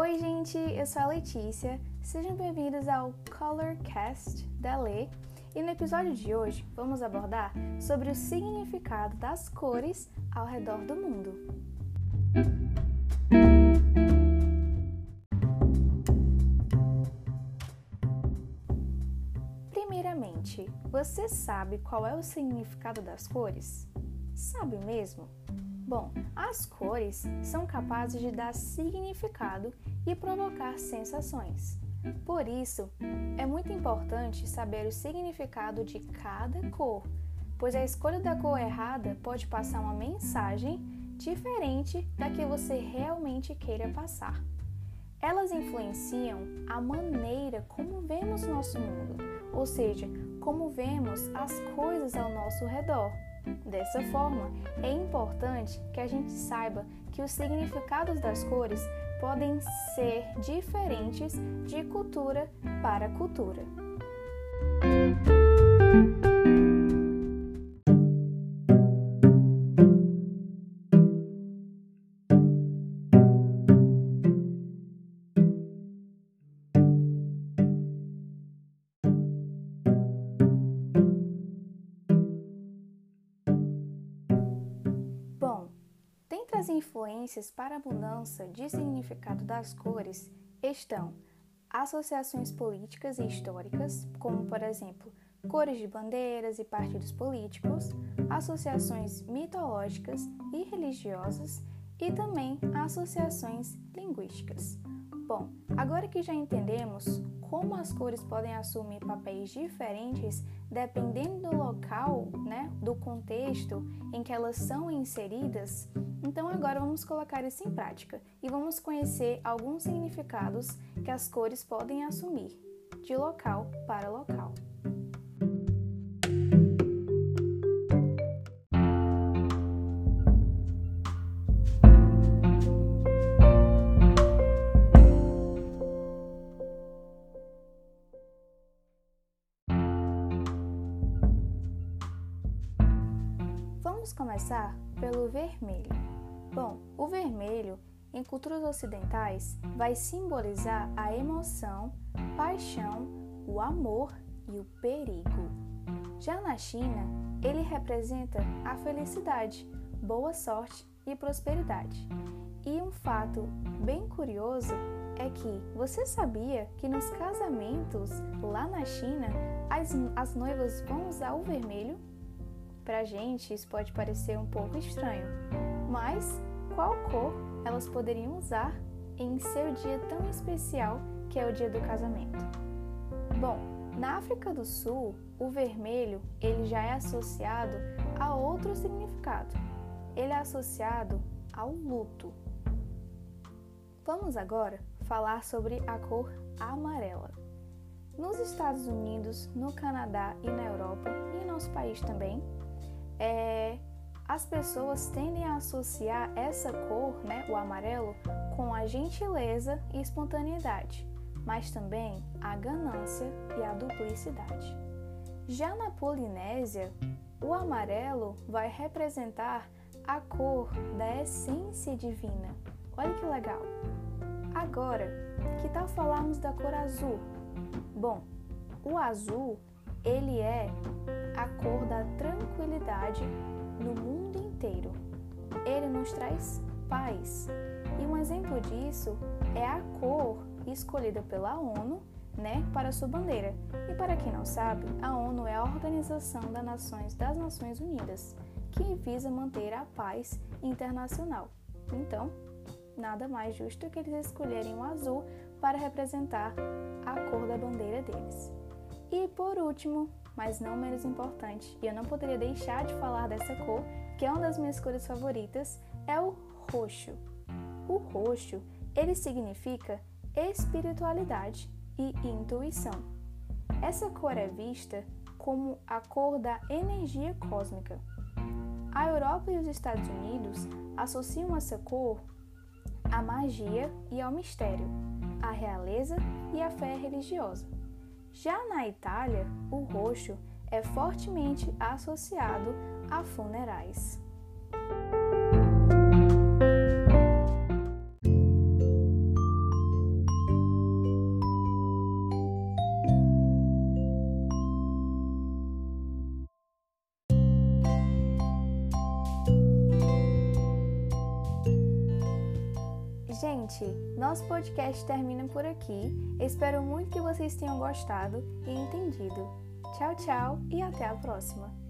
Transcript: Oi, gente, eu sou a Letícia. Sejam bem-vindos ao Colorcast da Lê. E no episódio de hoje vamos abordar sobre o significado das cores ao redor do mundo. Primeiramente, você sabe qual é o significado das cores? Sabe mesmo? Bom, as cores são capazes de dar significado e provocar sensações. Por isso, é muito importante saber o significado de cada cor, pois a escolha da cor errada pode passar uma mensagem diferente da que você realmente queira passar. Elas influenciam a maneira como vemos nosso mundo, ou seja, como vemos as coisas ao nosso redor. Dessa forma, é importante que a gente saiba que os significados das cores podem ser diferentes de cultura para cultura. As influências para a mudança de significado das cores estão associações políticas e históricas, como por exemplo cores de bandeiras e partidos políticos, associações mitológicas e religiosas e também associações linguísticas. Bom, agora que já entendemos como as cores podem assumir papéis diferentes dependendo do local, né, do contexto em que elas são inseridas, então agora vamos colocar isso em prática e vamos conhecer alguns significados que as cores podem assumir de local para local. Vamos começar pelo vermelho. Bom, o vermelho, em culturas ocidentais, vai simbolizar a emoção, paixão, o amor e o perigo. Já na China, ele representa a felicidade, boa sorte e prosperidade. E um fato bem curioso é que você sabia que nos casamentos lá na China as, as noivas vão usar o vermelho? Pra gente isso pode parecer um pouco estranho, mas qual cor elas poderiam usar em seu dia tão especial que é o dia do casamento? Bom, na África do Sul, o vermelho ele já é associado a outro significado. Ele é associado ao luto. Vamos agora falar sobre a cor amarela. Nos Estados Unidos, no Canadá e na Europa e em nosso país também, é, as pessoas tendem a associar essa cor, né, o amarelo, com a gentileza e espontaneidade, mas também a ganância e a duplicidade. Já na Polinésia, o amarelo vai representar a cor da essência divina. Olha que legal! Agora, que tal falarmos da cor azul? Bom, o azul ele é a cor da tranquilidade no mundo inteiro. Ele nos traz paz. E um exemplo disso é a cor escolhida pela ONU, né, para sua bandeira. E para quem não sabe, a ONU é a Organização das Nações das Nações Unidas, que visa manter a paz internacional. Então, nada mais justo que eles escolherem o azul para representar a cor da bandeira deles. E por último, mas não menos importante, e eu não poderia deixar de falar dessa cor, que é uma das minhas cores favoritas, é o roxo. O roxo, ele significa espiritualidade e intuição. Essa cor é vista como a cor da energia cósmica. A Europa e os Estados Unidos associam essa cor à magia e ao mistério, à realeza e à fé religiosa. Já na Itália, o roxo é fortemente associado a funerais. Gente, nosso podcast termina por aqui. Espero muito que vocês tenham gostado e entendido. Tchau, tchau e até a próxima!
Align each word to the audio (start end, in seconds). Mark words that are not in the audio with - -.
Oi, 0.00 0.16
gente, 0.16 0.56
eu 0.56 0.86
sou 0.86 1.02
a 1.02 1.06
Letícia. 1.06 1.80
Sejam 2.00 2.36
bem-vindos 2.36 2.86
ao 2.86 3.12
Colorcast 3.36 4.46
da 4.60 4.80
Lê. 4.80 5.08
E 5.56 5.60
no 5.60 5.70
episódio 5.70 6.14
de 6.14 6.32
hoje 6.36 6.64
vamos 6.72 7.02
abordar 7.02 7.52
sobre 7.80 8.08
o 8.08 8.14
significado 8.14 9.16
das 9.16 9.48
cores 9.48 10.08
ao 10.32 10.46
redor 10.46 10.78
do 10.86 10.94
mundo. 10.94 11.34
Primeiramente, 19.72 20.70
você 20.84 21.28
sabe 21.28 21.78
qual 21.78 22.06
é 22.06 22.14
o 22.14 22.22
significado 22.22 23.02
das 23.02 23.26
cores? 23.26 23.88
Sabe 24.32 24.78
mesmo? 24.78 25.28
Bom, 25.88 26.10
as 26.36 26.66
cores 26.66 27.24
são 27.42 27.64
capazes 27.64 28.20
de 28.20 28.30
dar 28.30 28.52
significado 28.52 29.72
e 30.06 30.14
provocar 30.14 30.78
sensações. 30.78 31.78
Por 32.26 32.46
isso, 32.46 32.90
é 33.38 33.46
muito 33.46 33.72
importante 33.72 34.46
saber 34.46 34.86
o 34.86 34.92
significado 34.92 35.82
de 35.86 36.00
cada 36.00 36.60
cor, 36.72 37.04
pois 37.56 37.74
a 37.74 37.82
escolha 37.82 38.20
da 38.20 38.36
cor 38.36 38.60
errada 38.60 39.16
pode 39.22 39.46
passar 39.46 39.80
uma 39.80 39.94
mensagem 39.94 40.78
diferente 41.16 42.06
da 42.18 42.28
que 42.28 42.44
você 42.44 42.76
realmente 42.76 43.54
queira 43.54 43.88
passar. 43.88 44.38
Elas 45.22 45.50
influenciam 45.52 46.40
a 46.68 46.82
maneira 46.82 47.64
como 47.66 48.02
vemos 48.02 48.42
nosso 48.42 48.78
mundo, 48.78 49.16
ou 49.54 49.64
seja, 49.64 50.06
como 50.38 50.68
vemos 50.68 51.34
as 51.34 51.58
coisas 51.74 52.14
ao 52.14 52.30
nosso 52.30 52.66
redor. 52.66 53.10
Dessa 53.64 54.02
forma, 54.10 54.50
é 54.82 54.90
importante 54.90 55.80
que 55.92 56.00
a 56.00 56.06
gente 56.06 56.30
saiba 56.30 56.84
que 57.12 57.22
os 57.22 57.30
significados 57.30 58.20
das 58.20 58.44
cores 58.44 58.80
podem 59.20 59.60
ser 59.94 60.24
diferentes 60.40 61.34
de 61.66 61.82
cultura 61.84 62.48
para 62.82 63.08
cultura. 63.10 63.62
As 86.68 86.74
influências 86.74 87.50
para 87.50 87.76
a 87.76 87.78
mudança 87.78 88.46
de 88.46 88.68
significado 88.68 89.42
das 89.42 89.72
cores 89.72 90.30
estão 90.62 91.14
associações 91.70 92.52
políticas 92.52 93.18
e 93.18 93.26
históricas, 93.26 94.06
como 94.18 94.44
por 94.44 94.62
exemplo 94.62 95.10
cores 95.48 95.78
de 95.78 95.86
bandeiras 95.86 96.58
e 96.58 96.64
partidos 96.64 97.10
políticos, 97.10 97.88
associações 98.28 99.22
mitológicas 99.22 100.28
e 100.52 100.64
religiosas 100.64 101.62
e 101.98 102.12
também 102.12 102.58
associações 102.74 103.78
linguísticas. 103.96 104.78
Bom, 105.26 105.48
agora 105.74 106.06
que 106.06 106.20
já 106.22 106.34
entendemos 106.34 107.22
como 107.50 107.74
as 107.74 107.92
cores 107.92 108.22
podem 108.22 108.54
assumir 108.54 109.00
papéis 109.00 109.50
diferentes 109.50 110.44
dependendo 110.70 111.48
do 111.48 111.56
local, 111.56 112.28
né, 112.46 112.70
do 112.82 112.94
contexto 112.94 113.82
em 114.12 114.22
que 114.22 114.32
elas 114.32 114.56
são 114.56 114.90
inseridas, 114.90 115.88
então 116.22 116.48
agora 116.48 116.80
vamos 116.80 117.04
colocar 117.04 117.44
isso 117.44 117.66
em 117.66 117.70
prática 117.70 118.20
e 118.42 118.48
vamos 118.48 118.78
conhecer 118.78 119.40
alguns 119.42 119.84
significados 119.84 120.68
que 121.04 121.10
as 121.10 121.28
cores 121.28 121.64
podem 121.64 122.04
assumir 122.04 122.58
de 123.02 123.16
local 123.16 123.70
para 123.86 124.08
local. 124.08 124.52
Vamos 143.98 144.12
começar 144.12 144.76
pelo 145.00 145.28
vermelho. 145.28 145.90
Bom, 146.54 146.78
o 146.96 147.08
vermelho, 147.08 147.76
em 148.14 148.22
culturas 148.22 148.62
ocidentais, 148.62 149.58
vai 149.76 149.96
simbolizar 149.96 150.88
a 150.96 151.12
emoção, 151.12 151.92
paixão, 152.36 153.08
o 153.44 153.60
amor 153.60 154.14
e 154.46 154.60
o 154.60 154.64
perigo. 154.80 155.50
Já 156.20 156.40
na 156.40 156.56
China, 156.56 157.04
ele 157.42 157.60
representa 157.60 158.38
a 158.64 158.76
felicidade, 158.76 159.68
boa 160.00 160.32
sorte 160.32 160.86
e 161.04 161.16
prosperidade. 161.16 162.08
E 162.64 162.80
um 162.80 162.92
fato 162.92 163.48
bem 163.84 164.08
curioso 164.08 164.74
é 165.16 165.28
que 165.28 165.60
você 165.74 166.06
sabia 166.06 166.70
que 166.76 166.88
nos 166.88 167.10
casamentos 167.10 168.10
lá 168.40 168.68
na 168.68 168.84
China 168.84 169.26
as, 169.68 169.92
as 170.14 170.36
noivas 170.36 170.82
vão 170.82 171.08
usar 171.08 171.34
o 171.34 171.42
vermelho? 171.42 171.98
Pra 172.88 173.04
gente 173.04 173.52
isso 173.52 173.68
pode 173.68 173.92
parecer 173.92 174.38
um 174.38 174.46
pouco 174.46 174.78
estranho, 174.78 175.26
mas 175.90 176.40
qual 176.74 176.96
cor 177.10 177.34
elas 177.62 177.86
poderiam 177.86 178.38
usar 178.38 178.74
em 179.18 179.38
seu 179.38 179.74
dia 179.74 179.98
tão 180.08 180.26
especial 180.30 180.98
que 181.28 181.38
é 181.38 181.46
o 181.46 181.52
dia 181.52 181.68
do 181.68 181.78
casamento? 181.82 182.38
Bom, 183.38 183.58
na 183.98 184.16
África 184.16 184.54
do 184.54 184.64
Sul, 184.64 185.14
o 185.38 185.50
vermelho 185.50 186.22
ele 186.40 186.64
já 186.64 186.82
é 186.82 186.94
associado 186.94 187.76
a 188.18 188.34
outro 188.34 188.74
significado. 188.74 189.54
Ele 190.16 190.32
é 190.32 190.38
associado 190.38 191.20
ao 191.52 191.70
luto. 191.70 192.32
Vamos 194.02 194.34
agora 194.34 194.80
falar 195.02 195.44
sobre 195.44 195.82
a 195.86 195.98
cor 195.98 196.32
amarela. 196.58 197.32
Nos 198.16 198.38
Estados 198.38 198.86
Unidos, 198.86 199.46
no 199.54 199.74
Canadá 199.74 200.34
e 200.42 200.50
na 200.50 200.64
Europa 200.64 201.10
e 201.34 201.44
em 201.44 201.46
nosso 201.46 201.70
país 201.72 202.00
também, 202.00 202.42
é, 203.18 203.78
as 204.26 204.44
pessoas 204.44 205.08
tendem 205.08 205.44
a 205.44 205.56
associar 205.56 206.30
essa 206.36 206.72
cor, 206.72 207.14
né, 207.24 207.46
o 207.48 207.56
amarelo, 207.56 208.14
com 208.54 208.74
a 208.74 208.86
gentileza 208.86 209.82
e 209.94 210.00
espontaneidade, 210.00 211.06
mas 211.46 211.70
também 211.70 212.22
a 212.40 212.56
ganância 212.56 213.26
e 213.58 213.62
a 213.62 213.72
duplicidade. 213.72 214.76
Já 215.46 215.74
na 215.76 215.90
Polinésia, 215.90 216.92
o 217.40 217.54
amarelo 217.54 218.36
vai 218.46 218.68
representar 218.68 219.68
a 220.06 220.20
cor 220.20 220.70
da 220.96 221.22
essência 221.22 221.96
divina. 221.96 222.54
Olha 222.96 223.14
que 223.14 223.24
legal! 223.24 223.62
Agora, 224.54 225.08
que 225.60 225.68
tal 225.68 225.88
falarmos 225.88 226.38
da 226.38 226.52
cor 226.52 226.74
azul? 226.74 227.18
Bom, 227.94 228.24
o 228.84 228.98
azul 228.98 229.58
ele 230.04 230.40
é 230.40 230.70
a 231.36 231.48
cor 231.62 231.86
da 231.86 232.04
tranquilidade 232.16 233.22
no 233.80 233.94
mundo 233.94 234.38
inteiro. 234.38 234.90
Ele 235.64 235.86
nos 235.86 236.12
traz 236.12 236.62
paz. 236.88 237.48
E 238.00 238.06
um 238.06 238.16
exemplo 238.16 238.60
disso 238.60 239.16
é 239.54 239.66
a 239.66 239.80
cor 240.00 240.38
escolhida 240.66 241.22
pela 241.22 241.58
ONU, 241.58 242.02
né, 242.36 242.64
para 242.72 242.92
sua 242.92 243.08
bandeira. 243.08 243.54
E 243.88 243.94
para 243.94 244.16
quem 244.16 244.32
não 244.32 244.44
sabe, 244.44 244.86
a 245.02 245.16
ONU 245.16 245.46
é 245.46 245.54
a 245.54 245.62
Organização 245.62 246.40
das 246.52 246.64
Nações 246.64 247.14
das 247.14 247.36
Nações 247.36 247.80
Unidas, 247.80 248.36
que 248.72 248.94
visa 248.96 249.30
manter 249.30 249.72
a 249.72 249.84
paz 249.96 250.40
internacional. 250.62 251.48
Então, 251.92 252.30
nada 252.96 253.28
mais 253.28 253.56
justo 253.56 253.88
que 253.90 253.98
eles 253.98 254.26
escolherem 254.26 254.74
o 254.74 254.82
azul 254.82 255.24
para 255.60 255.78
representar 255.78 256.52
a 257.04 257.30
cor 257.30 257.46
da 257.46 257.56
bandeira 257.56 258.02
deles. 258.02 258.57
E 259.10 259.26
por 259.28 259.56
último, 259.58 260.10
mas 260.36 260.60
não 260.60 260.76
menos 260.76 261.04
importante, 261.04 261.76
e 261.82 261.86
eu 261.86 261.94
não 261.94 262.04
poderia 262.04 262.38
deixar 262.38 262.84
de 262.84 262.94
falar 262.94 263.28
dessa 263.28 263.56
cor, 263.56 263.82
que 264.18 264.24
é 264.26 264.30
uma 264.30 264.40
das 264.40 264.58
minhas 264.58 264.78
cores 264.78 265.06
favoritas, 265.06 265.80
é 266.06 266.20
o 266.20 266.34
roxo. 266.70 267.12
O 267.88 267.96
roxo, 267.96 268.60
ele 268.94 269.14
significa 269.14 270.00
espiritualidade 270.36 271.68
e 271.98 272.10
intuição. 272.26 272.92
Essa 273.82 274.10
cor 274.10 274.36
é 274.36 274.46
vista 274.46 275.04
como 275.36 275.78
a 275.86 276.00
cor 276.00 276.38
da 276.38 276.60
energia 276.68 277.34
cósmica. 277.48 277.98
A 278.92 279.08
Europa 279.08 279.50
e 279.50 279.58
os 279.58 279.66
Estados 279.66 280.06
Unidos 280.08 280.68
associam 280.96 281.56
essa 281.56 281.78
cor 281.78 282.20
à 283.10 283.22
magia 283.22 283.90
e 284.10 284.20
ao 284.20 284.30
mistério, 284.30 284.86
à 285.42 285.50
realeza 285.50 286.16
e 286.52 286.60
à 286.60 286.70
fé 286.70 286.96
religiosa. 286.96 287.77
Já 288.32 288.66
na 288.68 288.86
Itália, 288.86 289.46
o 289.70 289.80
roxo 289.84 290.38
é 290.70 290.82
fortemente 290.82 291.74
associado 291.80 292.74
a 293.10 293.24
funerais. 293.24 294.20
Gente, 313.68 313.84
nosso 314.16 314.44
podcast 314.44 315.04
termina 315.04 315.46
por 315.48 315.64
aqui. 315.64 316.16
Espero 316.40 316.82
muito 316.82 317.10
que 317.10 317.20
vocês 317.20 317.54
tenham 317.54 317.78
gostado 317.78 318.42
e 318.66 318.70
entendido. 318.70 319.46
Tchau, 319.96 320.14
tchau 320.16 320.58
e 320.70 320.80
até 320.80 321.06
a 321.06 321.14
próxima! 321.14 321.87